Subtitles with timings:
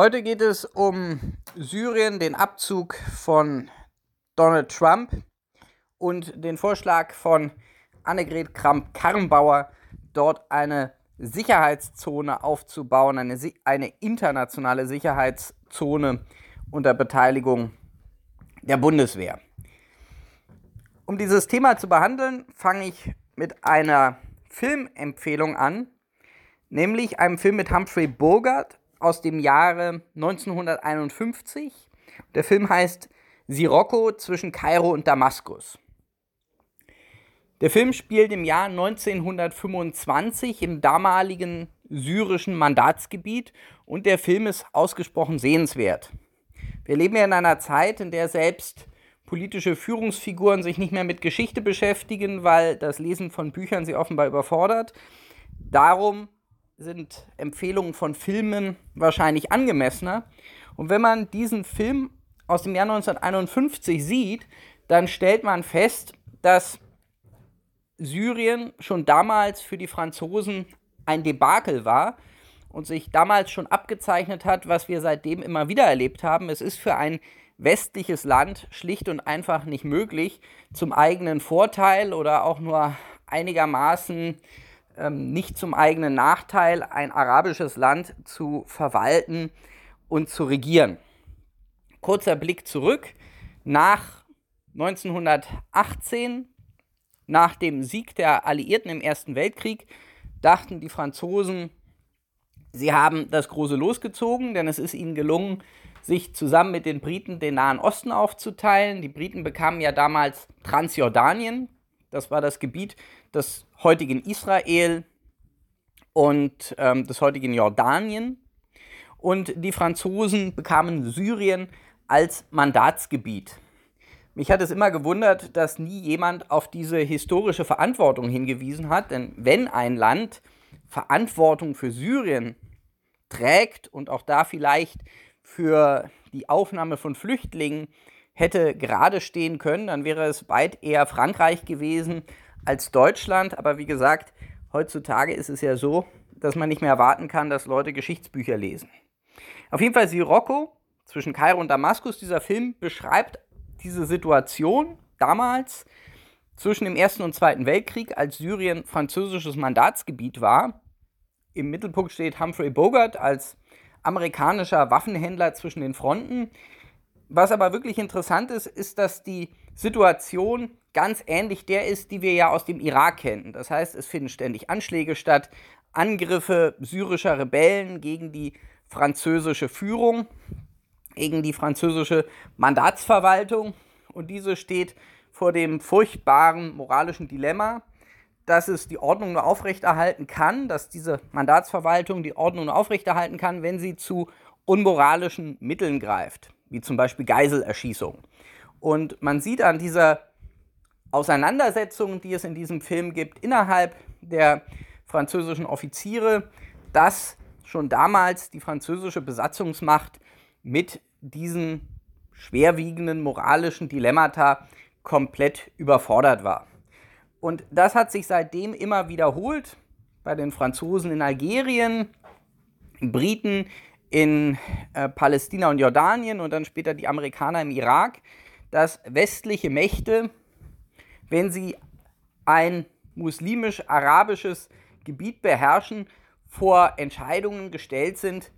[0.00, 3.70] Heute geht es um Syrien, den Abzug von
[4.34, 5.10] Donald Trump
[5.98, 7.50] und den Vorschlag von
[8.02, 9.70] Annegret Kramp-Karrenbauer,
[10.14, 16.24] dort eine Sicherheitszone aufzubauen, eine, eine internationale Sicherheitszone
[16.70, 17.72] unter Beteiligung
[18.62, 19.38] der Bundeswehr.
[21.04, 24.16] Um dieses Thema zu behandeln, fange ich mit einer
[24.48, 25.88] Filmempfehlung an,
[26.70, 31.72] nämlich einem Film mit Humphrey Bogart aus dem Jahre 1951.
[32.34, 33.08] Der Film heißt
[33.48, 35.78] Sirocco zwischen Kairo und Damaskus.
[37.60, 43.52] Der Film spielt im Jahr 1925 im damaligen syrischen Mandatsgebiet
[43.84, 46.10] und der Film ist ausgesprochen sehenswert.
[46.84, 48.86] Wir leben ja in einer Zeit, in der selbst
[49.26, 54.26] politische Führungsfiguren sich nicht mehr mit Geschichte beschäftigen, weil das Lesen von Büchern sie offenbar
[54.26, 54.92] überfordert.
[55.58, 56.28] Darum
[56.80, 60.24] sind Empfehlungen von Filmen wahrscheinlich angemessener.
[60.76, 62.10] Und wenn man diesen Film
[62.46, 64.46] aus dem Jahr 1951 sieht,
[64.88, 66.78] dann stellt man fest, dass
[67.98, 70.64] Syrien schon damals für die Franzosen
[71.04, 72.16] ein Debakel war
[72.70, 76.48] und sich damals schon abgezeichnet hat, was wir seitdem immer wieder erlebt haben.
[76.48, 77.20] Es ist für ein
[77.58, 80.40] westliches Land schlicht und einfach nicht möglich,
[80.72, 84.40] zum eigenen Vorteil oder auch nur einigermaßen
[84.96, 89.50] ähm, nicht zum eigenen Nachteil ein arabisches Land zu verwalten
[90.08, 90.98] und zu regieren.
[92.00, 93.14] Kurzer Blick zurück.
[93.64, 94.24] Nach
[94.74, 96.48] 1918,
[97.26, 99.86] nach dem Sieg der Alliierten im Ersten Weltkrieg,
[100.40, 101.70] dachten die Franzosen,
[102.72, 105.62] sie haben das große losgezogen, denn es ist ihnen gelungen,
[106.02, 109.02] sich zusammen mit den Briten den Nahen Osten aufzuteilen.
[109.02, 111.68] Die Briten bekamen ja damals Transjordanien,
[112.10, 112.96] das war das Gebiet
[113.32, 115.04] des heutigen Israel
[116.12, 118.38] und ähm, des heutigen Jordanien.
[119.16, 121.68] Und die Franzosen bekamen Syrien
[122.08, 123.58] als Mandatsgebiet.
[124.34, 129.34] Mich hat es immer gewundert, dass nie jemand auf diese historische Verantwortung hingewiesen hat, denn
[129.36, 130.40] wenn ein Land
[130.88, 132.56] Verantwortung für Syrien
[133.28, 135.00] trägt und auch da vielleicht
[135.42, 137.88] für die Aufnahme von Flüchtlingen
[138.40, 142.22] hätte gerade stehen können, dann wäre es weit eher Frankreich gewesen
[142.64, 143.58] als Deutschland.
[143.58, 144.32] Aber wie gesagt,
[144.72, 148.88] heutzutage ist es ja so, dass man nicht mehr erwarten kann, dass Leute Geschichtsbücher lesen.
[149.70, 150.72] Auf jeden Fall Sirocco
[151.04, 153.38] zwischen Kairo und Damaskus, dieser Film beschreibt
[153.82, 155.84] diese Situation damals
[156.56, 160.82] zwischen dem Ersten und Zweiten Weltkrieg, als Syrien französisches Mandatsgebiet war.
[161.52, 163.56] Im Mittelpunkt steht Humphrey Bogart als
[164.02, 166.50] amerikanischer Waffenhändler zwischen den Fronten.
[167.32, 172.32] Was aber wirklich interessant ist, ist, dass die Situation ganz ähnlich der ist, die wir
[172.32, 173.52] ja aus dem Irak kennen.
[173.52, 175.48] Das heißt, es finden ständig Anschläge statt,
[175.92, 178.54] Angriffe syrischer Rebellen gegen die
[178.88, 180.26] französische Führung,
[181.14, 182.26] gegen die französische
[182.56, 183.74] Mandatsverwaltung.
[184.12, 184.96] Und diese steht
[185.30, 187.84] vor dem furchtbaren moralischen Dilemma,
[188.44, 193.62] dass es die Ordnung nur aufrechterhalten kann, dass diese Mandatsverwaltung die Ordnung nur aufrechterhalten kann,
[193.62, 194.28] wenn sie zu
[194.64, 198.18] unmoralischen Mitteln greift wie zum Beispiel Geiselerschießung.
[198.78, 200.30] Und man sieht an dieser
[201.10, 204.62] Auseinandersetzung, die es in diesem Film gibt, innerhalb der
[205.06, 206.48] französischen Offiziere,
[206.92, 210.20] dass schon damals die französische Besatzungsmacht
[210.62, 211.88] mit diesen
[212.32, 214.66] schwerwiegenden moralischen Dilemmata
[215.02, 216.66] komplett überfordert war.
[217.40, 219.76] Und das hat sich seitdem immer wiederholt
[220.24, 222.08] bei den Franzosen in Algerien,
[223.00, 223.66] Briten
[224.10, 224.58] in
[224.92, 228.20] äh, Palästina und Jordanien und dann später die Amerikaner im Irak,
[228.70, 230.30] dass westliche Mächte,
[231.28, 231.76] wenn sie
[232.44, 234.68] ein muslimisch-arabisches
[235.04, 236.08] Gebiet beherrschen,
[236.46, 238.50] vor Entscheidungen gestellt sind,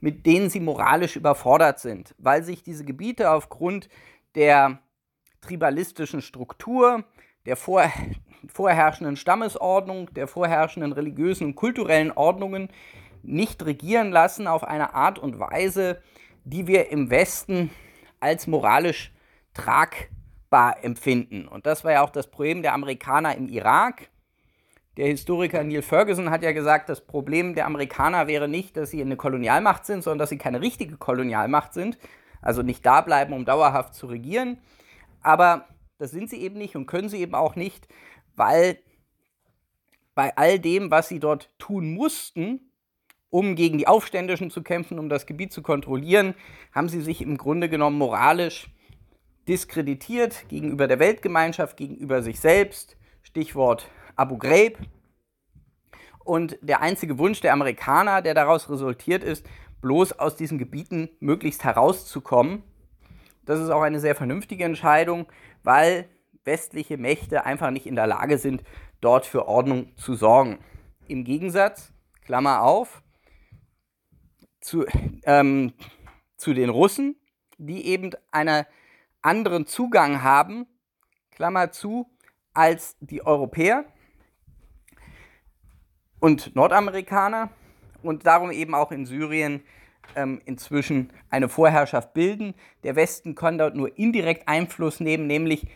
[0.00, 3.88] mit denen sie moralisch überfordert sind, weil sich diese Gebiete aufgrund
[4.34, 4.80] der
[5.40, 7.04] tribalistischen Struktur,
[7.46, 7.90] der vor,
[8.48, 12.68] vorherrschenden Stammesordnung, der vorherrschenden religiösen und kulturellen Ordnungen
[13.22, 16.00] nicht regieren lassen auf eine Art und Weise,
[16.44, 17.70] die wir im Westen
[18.20, 19.12] als moralisch
[19.54, 21.48] tragbar empfinden.
[21.48, 24.08] Und das war ja auch das Problem der Amerikaner im Irak.
[24.96, 29.02] Der Historiker Neil Ferguson hat ja gesagt, das Problem der Amerikaner wäre nicht, dass sie
[29.02, 31.98] eine Kolonialmacht sind, sondern dass sie keine richtige Kolonialmacht sind.
[32.40, 34.58] Also nicht da bleiben, um dauerhaft zu regieren.
[35.20, 35.66] Aber
[35.98, 37.88] das sind sie eben nicht und können sie eben auch nicht,
[38.36, 38.78] weil
[40.14, 42.65] bei all dem, was sie dort tun mussten,
[43.36, 46.34] um gegen die Aufständischen zu kämpfen, um das Gebiet zu kontrollieren,
[46.72, 48.70] haben sie sich im Grunde genommen moralisch
[49.46, 52.96] diskreditiert gegenüber der Weltgemeinschaft, gegenüber sich selbst.
[53.22, 54.78] Stichwort Abu Ghraib.
[56.24, 59.44] Und der einzige Wunsch der Amerikaner, der daraus resultiert ist,
[59.82, 62.62] bloß aus diesen Gebieten möglichst herauszukommen.
[63.44, 65.26] Das ist auch eine sehr vernünftige Entscheidung,
[65.62, 66.08] weil
[66.44, 68.64] westliche Mächte einfach nicht in der Lage sind,
[69.02, 70.58] dort für Ordnung zu sorgen.
[71.06, 71.92] Im Gegensatz,
[72.24, 73.02] Klammer auf,
[74.66, 74.84] zu,
[75.24, 75.72] ähm,
[76.36, 77.14] zu den Russen,
[77.56, 78.66] die eben einen
[79.22, 80.66] anderen Zugang haben,
[81.30, 82.10] Klammer zu,
[82.52, 83.84] als die Europäer
[86.18, 87.50] und Nordamerikaner
[88.02, 89.62] und darum eben auch in Syrien
[90.16, 92.54] ähm, inzwischen eine Vorherrschaft bilden.
[92.82, 95.68] Der Westen kann dort nur indirekt Einfluss nehmen, nämlich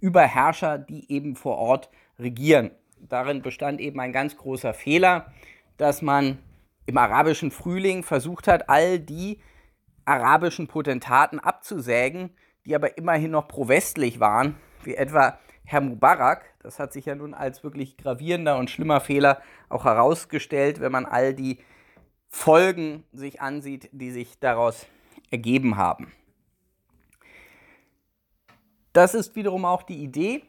[0.00, 2.70] über Herrscher, die eben vor Ort regieren.
[2.98, 5.32] Darin bestand eben ein ganz großer Fehler,
[5.78, 6.38] dass man
[6.86, 9.40] im arabischen Frühling versucht hat, all die
[10.04, 12.30] arabischen Potentaten abzusägen,
[12.66, 16.44] die aber immerhin noch pro-westlich waren, wie etwa Herr Mubarak.
[16.62, 21.06] Das hat sich ja nun als wirklich gravierender und schlimmer Fehler auch herausgestellt, wenn man
[21.06, 21.58] all die
[22.28, 24.86] Folgen sich ansieht, die sich daraus
[25.30, 26.12] ergeben haben.
[28.92, 30.42] Das ist wiederum auch die Idee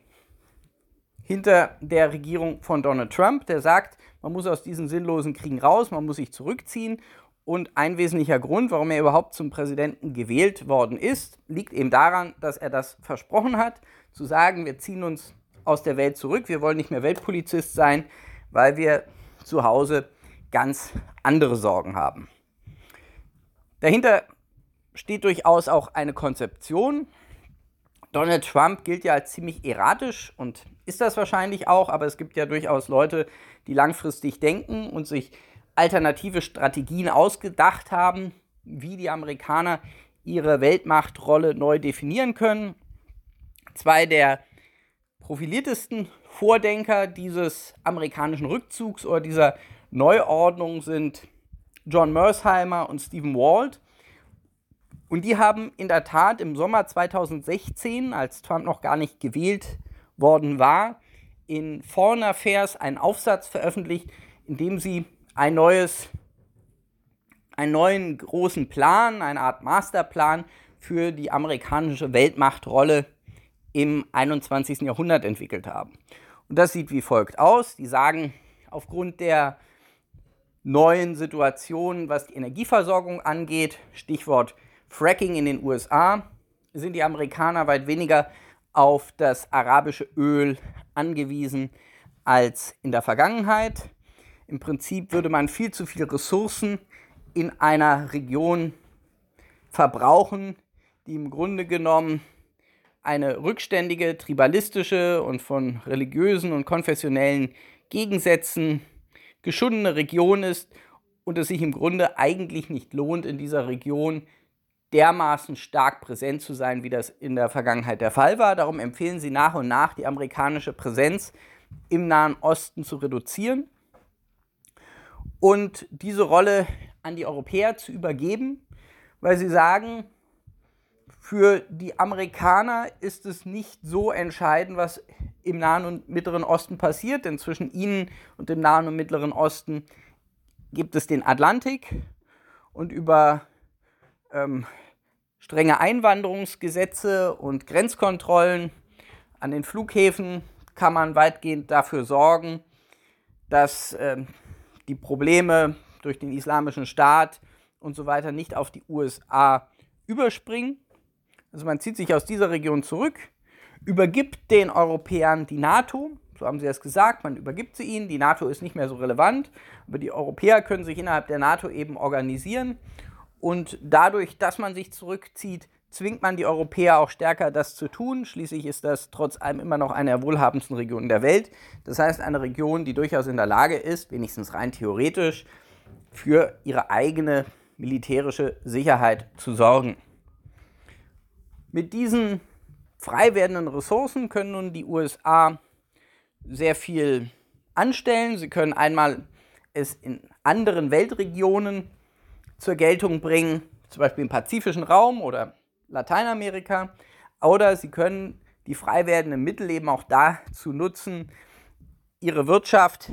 [1.25, 5.91] hinter der Regierung von Donald Trump, der sagt, man muss aus diesen sinnlosen Kriegen raus,
[5.91, 7.01] man muss sich zurückziehen.
[7.45, 12.33] Und ein wesentlicher Grund, warum er überhaupt zum Präsidenten gewählt worden ist, liegt eben daran,
[12.41, 13.81] dass er das versprochen hat,
[14.11, 15.33] zu sagen, wir ziehen uns
[15.63, 18.05] aus der Welt zurück, wir wollen nicht mehr Weltpolizist sein,
[18.51, 19.03] weil wir
[19.43, 20.09] zu Hause
[20.51, 20.91] ganz
[21.23, 22.29] andere Sorgen haben.
[23.79, 24.23] Dahinter
[24.93, 27.07] steht durchaus auch eine Konzeption.
[28.11, 32.37] Donald Trump gilt ja als ziemlich erratisch und ist das wahrscheinlich auch, aber es gibt
[32.37, 33.27] ja durchaus Leute,
[33.67, 35.31] die langfristig denken und sich
[35.75, 38.31] alternative Strategien ausgedacht haben,
[38.63, 39.79] wie die Amerikaner
[40.23, 42.75] ihre Weltmachtrolle neu definieren können.
[43.73, 44.39] Zwei der
[45.19, 49.55] profiliertesten Vordenker dieses amerikanischen Rückzugs oder dieser
[49.91, 51.27] Neuordnung sind
[51.85, 53.79] John Mersheimer und Stephen Walt.
[55.07, 59.77] Und die haben in der Tat im Sommer 2016, als Trump noch gar nicht gewählt
[60.17, 60.99] worden war,
[61.47, 64.09] in Foreign Affairs einen Aufsatz veröffentlicht,
[64.47, 66.09] in dem sie ein neues,
[67.55, 70.45] einen neuen großen Plan, eine Art Masterplan
[70.79, 73.05] für die amerikanische Weltmachtrolle
[73.73, 74.81] im 21.
[74.81, 75.93] Jahrhundert entwickelt haben.
[76.47, 77.75] Und das sieht wie folgt aus.
[77.75, 78.33] Die sagen,
[78.69, 79.57] aufgrund der
[80.63, 84.55] neuen Situation, was die Energieversorgung angeht, Stichwort
[84.87, 86.29] Fracking in den USA,
[86.73, 88.29] sind die Amerikaner weit weniger
[88.75, 90.57] auf das arabische Öl
[90.93, 91.69] angewiesen
[92.23, 93.89] als in der Vergangenheit.
[94.47, 96.79] Im Prinzip würde man viel zu viele Ressourcen
[97.33, 98.73] in einer Region
[99.69, 100.55] verbrauchen,
[101.07, 102.21] die im Grunde genommen
[103.03, 107.53] eine rückständige, tribalistische und von religiösen und konfessionellen
[107.89, 108.81] Gegensätzen
[109.43, 110.73] geschundene Region ist
[111.23, 114.23] und es sich im Grunde eigentlich nicht lohnt, in dieser Region
[114.93, 118.55] dermaßen stark präsent zu sein, wie das in der Vergangenheit der Fall war.
[118.55, 121.33] Darum empfehlen sie nach und nach, die amerikanische Präsenz
[121.89, 123.69] im Nahen Osten zu reduzieren
[125.39, 126.67] und diese Rolle
[127.03, 128.65] an die Europäer zu übergeben,
[129.21, 130.05] weil sie sagen,
[131.19, 135.03] für die Amerikaner ist es nicht so entscheidend, was
[135.43, 139.85] im Nahen und Mittleren Osten passiert, denn zwischen ihnen und dem Nahen und Mittleren Osten
[140.71, 141.95] gibt es den Atlantik
[142.73, 143.41] und über
[144.35, 144.65] ähm,
[145.39, 148.71] strenge Einwanderungsgesetze und Grenzkontrollen
[149.39, 150.43] an den Flughäfen
[150.75, 152.61] kann man weitgehend dafür sorgen,
[153.49, 154.27] dass ähm,
[154.87, 157.39] die Probleme durch den islamischen Staat
[157.79, 159.69] und so weiter nicht auf die USA
[160.05, 160.79] überspringen.
[161.53, 163.17] Also man zieht sich aus dieser Region zurück,
[163.85, 168.17] übergibt den Europäern die NATO, so haben sie es gesagt, man übergibt sie ihnen, die
[168.17, 169.49] NATO ist nicht mehr so relevant,
[169.87, 172.77] aber die Europäer können sich innerhalb der NATO eben organisieren
[173.39, 178.25] und dadurch, dass man sich zurückzieht, zwingt man die Europäer auch stärker, das zu tun.
[178.25, 181.51] Schließlich ist das trotz allem immer noch eine der wohlhabendsten Regionen der Welt.
[181.85, 185.45] Das heißt, eine Region, die durchaus in der Lage ist, wenigstens rein theoretisch,
[186.11, 187.45] für ihre eigene
[187.77, 189.95] militärische Sicherheit zu sorgen.
[191.71, 192.41] Mit diesen
[192.97, 195.59] frei werdenden Ressourcen können nun die USA
[196.49, 197.29] sehr viel
[197.73, 198.37] anstellen.
[198.37, 199.23] Sie können einmal
[199.73, 201.89] es in anderen Weltregionen
[202.57, 205.57] zur Geltung bringen, zum Beispiel im pazifischen Raum oder
[205.87, 206.93] Lateinamerika.
[207.41, 211.31] Oder sie können die frei werdenden Mittel eben auch dazu nutzen,
[212.19, 213.11] ihre Wirtschaft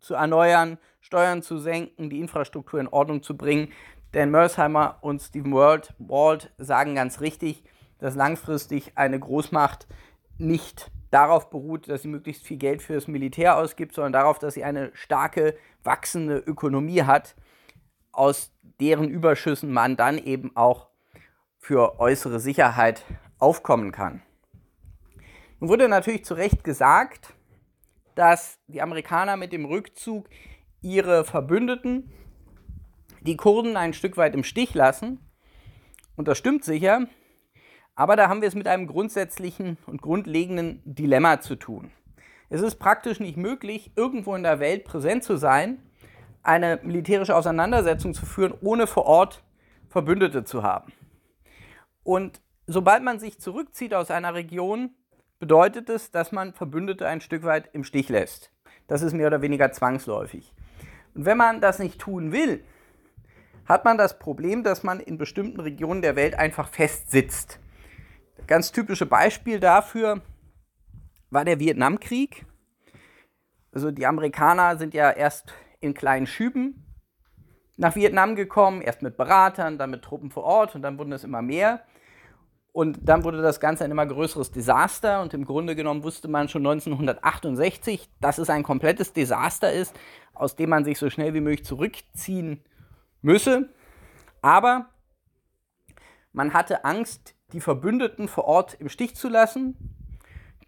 [0.00, 3.72] zu erneuern, Steuern zu senken, die Infrastruktur in Ordnung zu bringen.
[4.14, 7.64] Denn Mersheimer und Stephen Walt, Walt sagen ganz richtig,
[7.98, 9.86] dass langfristig eine Großmacht
[10.38, 14.54] nicht darauf beruht, dass sie möglichst viel Geld für das Militär ausgibt, sondern darauf, dass
[14.54, 17.36] sie eine starke, wachsende Ökonomie hat,
[18.12, 20.88] aus deren Überschüssen man dann eben auch
[21.58, 23.04] für äußere Sicherheit
[23.38, 24.22] aufkommen kann.
[25.60, 27.34] Nun wurde natürlich zu Recht gesagt,
[28.14, 30.28] dass die Amerikaner mit dem Rückzug
[30.80, 32.12] ihre Verbündeten,
[33.20, 35.20] die Kurden, ein Stück weit im Stich lassen.
[36.16, 37.06] Und das stimmt sicher.
[37.94, 41.92] Aber da haben wir es mit einem grundsätzlichen und grundlegenden Dilemma zu tun.
[42.48, 45.78] Es ist praktisch nicht möglich, irgendwo in der Welt präsent zu sein,
[46.42, 49.42] eine militärische Auseinandersetzung zu führen, ohne vor Ort
[49.88, 50.92] Verbündete zu haben.
[52.02, 54.90] Und sobald man sich zurückzieht aus einer Region,
[55.38, 58.52] bedeutet es, dass man Verbündete ein Stück weit im Stich lässt.
[58.86, 60.54] Das ist mehr oder weniger zwangsläufig.
[61.14, 62.64] Und wenn man das nicht tun will,
[63.66, 67.58] hat man das Problem, dass man in bestimmten Regionen der Welt einfach festsitzt.
[68.46, 70.20] Ganz typische Beispiel dafür
[71.30, 72.44] war der Vietnamkrieg.
[73.72, 76.86] Also die Amerikaner sind ja erst in kleinen Schüben
[77.76, 81.24] nach Vietnam gekommen, erst mit Beratern, dann mit Truppen vor Ort und dann wurden es
[81.24, 81.82] immer mehr.
[82.72, 86.48] Und dann wurde das Ganze ein immer größeres Desaster und im Grunde genommen wusste man
[86.48, 89.94] schon 1968, dass es ein komplettes Desaster ist,
[90.32, 92.64] aus dem man sich so schnell wie möglich zurückziehen
[93.20, 93.68] müsse.
[94.40, 94.86] Aber
[96.32, 99.76] man hatte Angst, die Verbündeten vor Ort im Stich zu lassen.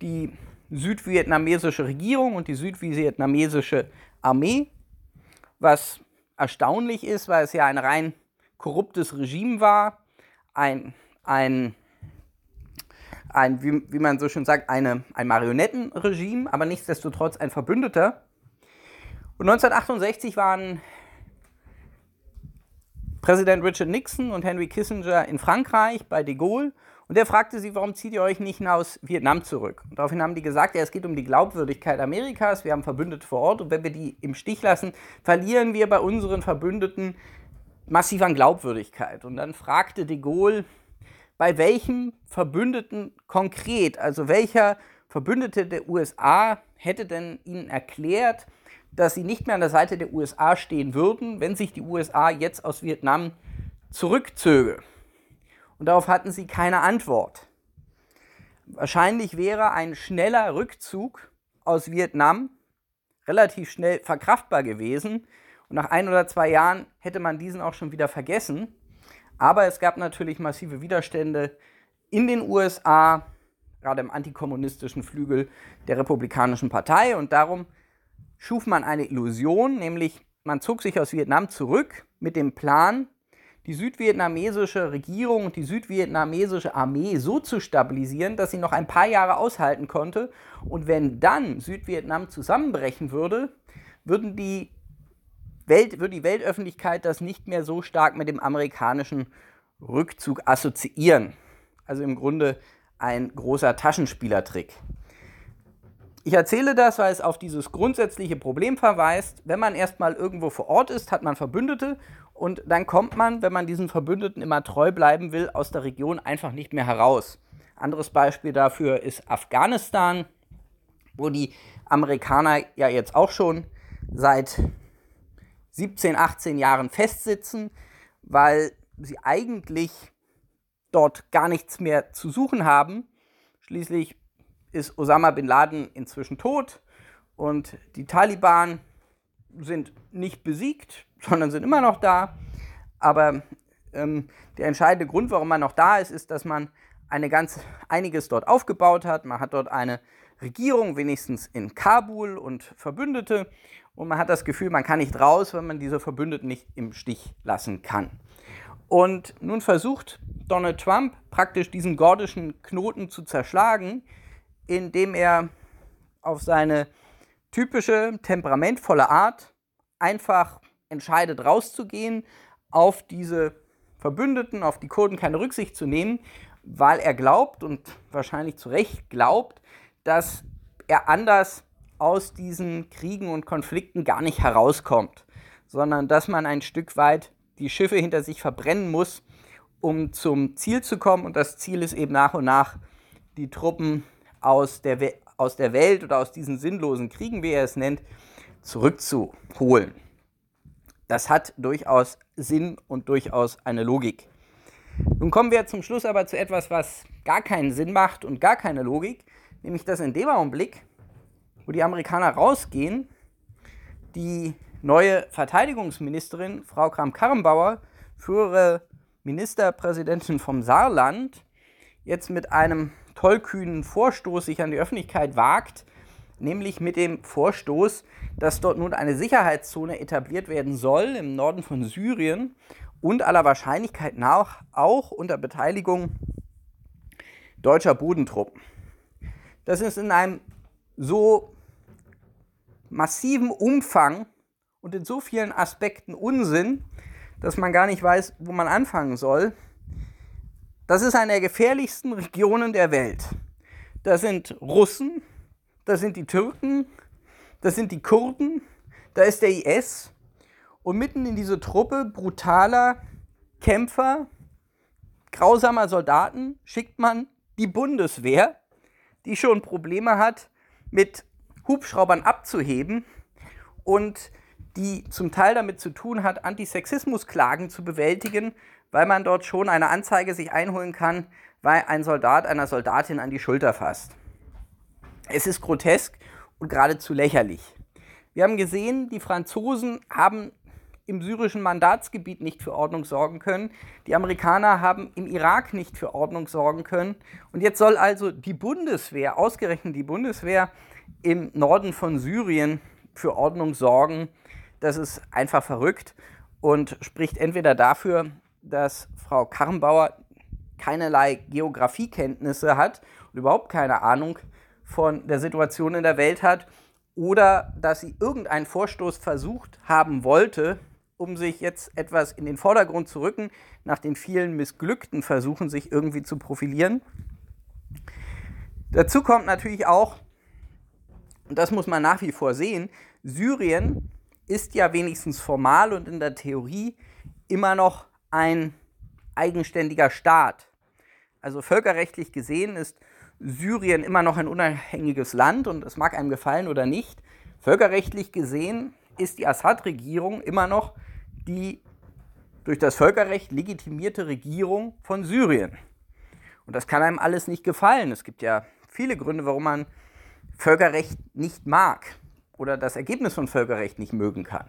[0.02, 0.36] Die
[0.70, 3.90] südvietnamesische Regierung und die südvietnamesische
[4.20, 4.70] Armee,
[5.64, 5.98] was
[6.36, 8.14] erstaunlich ist, weil es ja ein rein
[8.58, 9.98] korruptes Regime war,
[10.54, 10.94] ein,
[11.24, 11.74] ein
[13.34, 18.22] ein, wie, wie man so schön sagt, eine, ein Marionettenregime, aber nichtsdestotrotz ein Verbündeter.
[19.38, 20.80] Und 1968 waren
[23.20, 26.72] Präsident Richard Nixon und Henry Kissinger in Frankreich bei de Gaulle
[27.08, 29.82] und der fragte sie, warum zieht ihr euch nicht aus Vietnam zurück?
[29.90, 33.26] Und daraufhin haben die gesagt, ja, es geht um die Glaubwürdigkeit Amerikas, wir haben Verbündete
[33.26, 34.92] vor Ort und wenn wir die im Stich lassen,
[35.22, 37.14] verlieren wir bei unseren Verbündeten
[37.86, 39.24] massiv an Glaubwürdigkeit.
[39.24, 40.64] Und dann fragte de Gaulle,
[41.36, 48.46] bei welchem Verbündeten konkret, also welcher Verbündete der USA hätte denn ihnen erklärt,
[48.92, 52.30] dass sie nicht mehr an der Seite der USA stehen würden, wenn sich die USA
[52.30, 53.32] jetzt aus Vietnam
[53.90, 54.78] zurückzöge.
[55.78, 57.46] Und darauf hatten sie keine Antwort.
[58.66, 61.30] Wahrscheinlich wäre ein schneller Rückzug
[61.64, 62.50] aus Vietnam
[63.26, 65.26] relativ schnell verkraftbar gewesen.
[65.68, 68.74] Und nach ein oder zwei Jahren hätte man diesen auch schon wieder vergessen.
[69.38, 71.56] Aber es gab natürlich massive Widerstände
[72.10, 73.26] in den USA,
[73.80, 75.48] gerade im antikommunistischen Flügel
[75.88, 77.16] der Republikanischen Partei.
[77.16, 77.66] Und darum
[78.38, 83.08] schuf man eine Illusion, nämlich man zog sich aus Vietnam zurück mit dem Plan,
[83.66, 89.06] die südvietnamesische Regierung und die südvietnamesische Armee so zu stabilisieren, dass sie noch ein paar
[89.06, 90.30] Jahre aushalten konnte.
[90.64, 93.50] Und wenn dann Südvietnam zusammenbrechen würde,
[94.04, 94.70] würden die
[95.66, 99.28] Welt, würde die Weltöffentlichkeit das nicht mehr so stark mit dem amerikanischen
[99.80, 101.32] Rückzug assoziieren.
[101.86, 102.58] Also im Grunde
[102.98, 104.74] ein großer Taschenspielertrick.
[106.26, 109.42] Ich erzähle das, weil es auf dieses grundsätzliche Problem verweist.
[109.44, 111.98] Wenn man erstmal irgendwo vor Ort ist, hat man Verbündete
[112.32, 116.18] und dann kommt man, wenn man diesen Verbündeten immer treu bleiben will, aus der Region
[116.18, 117.38] einfach nicht mehr heraus.
[117.76, 120.24] Anderes Beispiel dafür ist Afghanistan,
[121.12, 121.52] wo die
[121.84, 123.66] Amerikaner ja jetzt auch schon
[124.10, 124.62] seit
[125.72, 127.70] 17, 18 Jahren festsitzen,
[128.22, 129.92] weil sie eigentlich
[130.90, 133.08] dort gar nichts mehr zu suchen haben.
[133.60, 134.16] Schließlich
[134.74, 136.80] ist Osama bin Laden inzwischen tot
[137.36, 138.80] und die Taliban
[139.58, 142.36] sind nicht besiegt, sondern sind immer noch da.
[142.98, 143.42] Aber
[143.92, 144.28] ähm,
[144.58, 146.70] der entscheidende Grund, warum man noch da ist, ist, dass man
[147.08, 149.24] eine ganz, einiges dort aufgebaut hat.
[149.24, 150.00] Man hat dort eine
[150.40, 153.48] Regierung, wenigstens in Kabul und Verbündete
[153.94, 156.92] und man hat das Gefühl, man kann nicht raus, wenn man diese Verbündeten nicht im
[156.92, 158.10] Stich lassen kann.
[158.88, 164.02] Und nun versucht Donald Trump praktisch diesen gordischen Knoten zu zerschlagen,
[164.66, 165.48] indem er
[166.22, 166.86] auf seine
[167.50, 169.54] typische temperamentvolle Art
[169.98, 172.24] einfach entscheidet, rauszugehen,
[172.70, 173.54] auf diese
[173.98, 176.20] Verbündeten, auf die Kurden keine Rücksicht zu nehmen,
[176.62, 177.80] weil er glaubt und
[178.10, 179.60] wahrscheinlich zu Recht glaubt,
[180.02, 180.44] dass
[180.88, 181.64] er anders
[181.98, 185.24] aus diesen Kriegen und Konflikten gar nicht herauskommt,
[185.66, 189.22] sondern dass man ein Stück weit die Schiffe hinter sich verbrennen muss,
[189.80, 191.24] um zum Ziel zu kommen.
[191.24, 192.78] Und das Ziel ist eben nach und nach,
[193.36, 194.04] die Truppen
[194.44, 198.02] aus der, We aus der Welt oder aus diesen sinnlosen Kriegen, wie er es nennt,
[198.62, 199.94] zurückzuholen.
[201.08, 204.28] Das hat durchaus Sinn und durchaus eine Logik.
[205.18, 208.56] Nun kommen wir zum Schluss aber zu etwas, was gar keinen Sinn macht und gar
[208.56, 209.24] keine Logik,
[209.62, 210.82] nämlich dass in dem Augenblick,
[211.66, 213.08] wo die Amerikaner rausgehen,
[214.14, 217.80] die neue Verteidigungsministerin, Frau Kram-Karrenbauer,
[218.16, 218.82] frühere
[219.24, 221.44] Ministerpräsidentin vom Saarland,
[222.04, 222.92] jetzt mit einem
[223.24, 225.86] tollkühnen Vorstoß sich an die Öffentlichkeit wagt,
[226.38, 228.04] nämlich mit dem Vorstoß,
[228.36, 232.54] dass dort nun eine Sicherheitszone etabliert werden soll im Norden von Syrien
[233.00, 236.16] und aller Wahrscheinlichkeit nach auch unter Beteiligung
[237.56, 238.60] deutscher Bodentruppen.
[239.64, 240.40] Das ist in einem
[240.98, 241.54] so
[242.90, 244.26] massiven Umfang
[244.82, 246.84] und in so vielen Aspekten Unsinn,
[247.40, 249.54] dass man gar nicht weiß, wo man anfangen soll.
[250.86, 253.24] Das ist eine der gefährlichsten Regionen der Welt.
[254.02, 255.22] Da sind Russen,
[255.86, 256.84] da sind die Türken,
[257.62, 258.60] das sind die Kurden,
[259.14, 260.12] da ist der IS
[260.82, 263.00] und mitten in diese Truppe brutaler
[263.62, 264.26] Kämpfer,
[265.32, 268.60] grausamer Soldaten schickt man die Bundeswehr,
[269.24, 270.50] die schon Probleme hat,
[270.90, 271.24] mit
[271.66, 273.06] Hubschraubern abzuheben
[273.84, 274.30] und
[274.76, 278.54] die zum Teil damit zu tun hat, Antisexismusklagen zu bewältigen,
[278.90, 281.26] weil man dort schon eine Anzeige sich einholen kann,
[281.62, 284.12] weil ein Soldat einer Soldatin an die Schulter fasst.
[285.28, 286.18] Es ist grotesk
[286.58, 287.62] und geradezu lächerlich.
[288.34, 290.52] Wir haben gesehen, die Franzosen haben
[291.06, 293.70] im syrischen Mandatsgebiet nicht für Ordnung sorgen können.
[294.06, 297.14] Die Amerikaner haben im Irak nicht für Ordnung sorgen können.
[297.52, 300.70] Und jetzt soll also die Bundeswehr, ausgerechnet die Bundeswehr
[301.22, 302.80] im Norden von Syrien,
[303.14, 304.28] für Ordnung sorgen.
[304.84, 306.14] Das ist einfach verrückt
[306.60, 308.26] und spricht entweder dafür,
[308.60, 310.18] dass Frau Karrenbauer
[310.76, 313.00] keinerlei Geografiekenntnisse hat
[313.32, 314.38] und überhaupt keine Ahnung
[314.82, 316.66] von der Situation in der Welt hat
[317.14, 320.78] oder dass sie irgendeinen Vorstoß versucht haben wollte,
[321.16, 323.50] um sich jetzt etwas in den Vordergrund zu rücken,
[323.84, 327.00] nach den vielen missglückten Versuchen, sich irgendwie zu profilieren.
[328.90, 330.18] Dazu kommt natürlich auch,
[331.48, 332.90] und das muss man nach wie vor sehen,
[333.22, 334.10] Syrien
[334.46, 336.96] ist ja wenigstens formal und in der Theorie
[337.48, 338.74] immer noch ein
[339.34, 340.68] eigenständiger Staat.
[341.40, 342.98] Also völkerrechtlich gesehen ist
[343.38, 347.22] Syrien immer noch ein unabhängiges Land und es mag einem gefallen oder nicht.
[347.60, 350.94] Völkerrechtlich gesehen ist die Assad-Regierung immer noch
[351.46, 351.82] die
[352.64, 355.76] durch das Völkerrecht legitimierte Regierung von Syrien.
[356.66, 358.10] Und das kann einem alles nicht gefallen.
[358.10, 359.86] Es gibt ja viele Gründe, warum man
[360.56, 362.16] Völkerrecht nicht mag
[362.56, 364.66] oder das Ergebnis von Völkerrecht nicht mögen kann.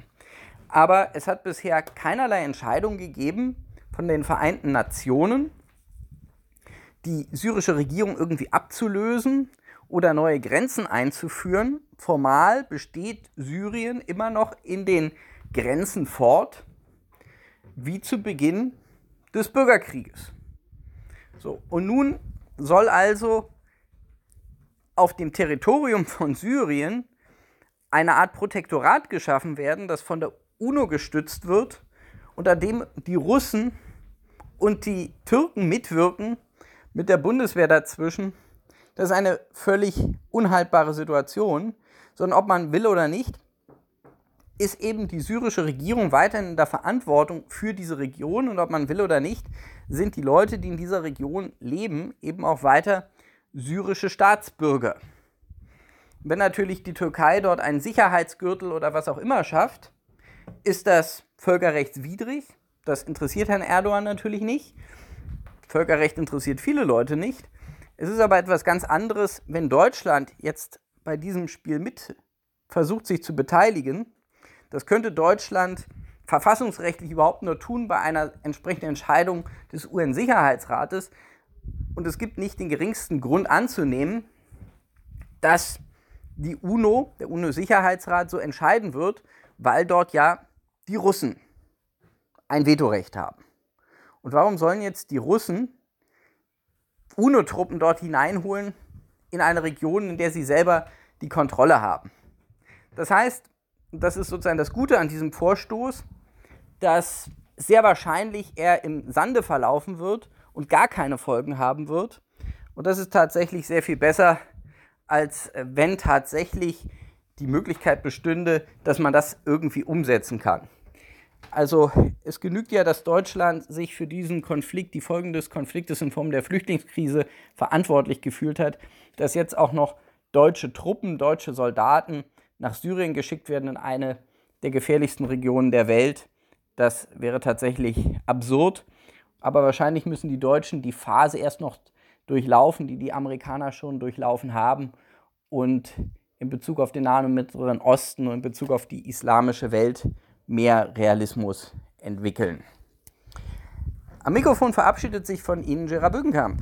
[0.67, 3.56] Aber es hat bisher keinerlei Entscheidung gegeben
[3.91, 5.52] von den Vereinten Nationen,
[7.06, 9.50] die syrische Regierung irgendwie abzulösen
[9.88, 11.82] oder neue Grenzen einzuführen.
[11.98, 15.12] Formal besteht Syrien immer noch in den
[15.54, 16.65] Grenzen fort,
[17.76, 18.74] wie zu Beginn
[19.34, 20.34] des Bürgerkrieges.
[21.38, 22.19] So, und nun
[22.58, 23.50] soll also
[24.95, 27.08] auf dem Territorium von Syrien
[27.95, 31.81] eine Art Protektorat geschaffen werden, das von der UNO gestützt wird,
[32.36, 33.71] unter dem die Russen
[34.58, 36.36] und die Türken mitwirken,
[36.93, 38.34] mit der Bundeswehr dazwischen.
[38.95, 39.95] Das ist eine völlig
[40.29, 41.73] unhaltbare Situation,
[42.15, 43.39] sondern ob man will oder nicht,
[44.58, 48.89] ist eben die syrische Regierung weiterhin in der Verantwortung für diese Region und ob man
[48.89, 49.45] will oder nicht,
[49.88, 53.10] sind die Leute, die in dieser Region leben, eben auch weiter
[53.53, 54.97] syrische Staatsbürger.
[56.27, 59.91] Wenn natürlich die Türkei dort einen Sicherheitsgürtel oder was auch immer schafft,
[60.63, 62.47] ist das völkerrechtswidrig.
[62.83, 64.75] Das interessiert Herrn Erdogan natürlich nicht.
[65.67, 67.47] Völkerrecht interessiert viele Leute nicht.
[67.95, 72.15] Es ist aber etwas ganz anderes, wenn Deutschland jetzt bei diesem Spiel mit
[72.69, 74.11] versucht, sich zu beteiligen.
[74.71, 75.85] Das könnte Deutschland
[76.25, 81.11] verfassungsrechtlich überhaupt nur tun bei einer entsprechenden Entscheidung des UN-Sicherheitsrates.
[81.93, 84.25] Und es gibt nicht den geringsten Grund anzunehmen,
[85.39, 85.79] dass
[86.36, 89.24] die UNO, der UNO-Sicherheitsrat, so entscheiden wird,
[89.58, 90.39] weil dort ja
[90.88, 91.39] die Russen
[92.48, 93.43] ein Vetorecht haben.
[94.21, 95.78] Und warum sollen jetzt die Russen
[97.15, 98.74] UNO-Truppen dort hineinholen
[99.32, 100.88] in eine Region, in der sie selber
[101.21, 102.12] die Kontrolle haben?
[102.95, 103.50] Das heißt,
[103.91, 106.04] das ist sozusagen das Gute an diesem Vorstoß,
[106.80, 112.21] dass sehr wahrscheinlich er im Sande verlaufen wird und gar keine Folgen haben wird.
[112.74, 114.39] Und das ist tatsächlich sehr viel besser,
[115.08, 116.86] als äh, wenn tatsächlich
[117.39, 120.68] die Möglichkeit bestünde, dass man das irgendwie umsetzen kann.
[121.52, 121.91] Also
[122.24, 126.32] es genügt ja, dass Deutschland sich für diesen Konflikt, die Folgen des Konfliktes in Form
[126.32, 128.78] der Flüchtlingskrise verantwortlich gefühlt hat,
[129.15, 129.96] dass jetzt auch noch
[130.32, 132.24] deutsche Truppen, deutsche Soldaten
[132.58, 134.18] nach Syrien geschickt werden in eine
[134.63, 136.28] der gefährlichsten Regionen der Welt.
[136.76, 138.86] Das wäre tatsächlich absurd.
[139.39, 141.78] Aber wahrscheinlich müssen die Deutschen die Phase erst noch
[142.25, 144.91] durchlaufen, die die Amerikaner schon durchlaufen haben.
[145.49, 145.93] Und
[146.39, 150.07] in Bezug auf den Nahen und Mittleren Osten und in Bezug auf die islamische Welt
[150.47, 152.63] mehr Realismus entwickeln.
[154.23, 156.61] Am Mikrofon verabschiedet sich von Ihnen Gerard Bückenkamp.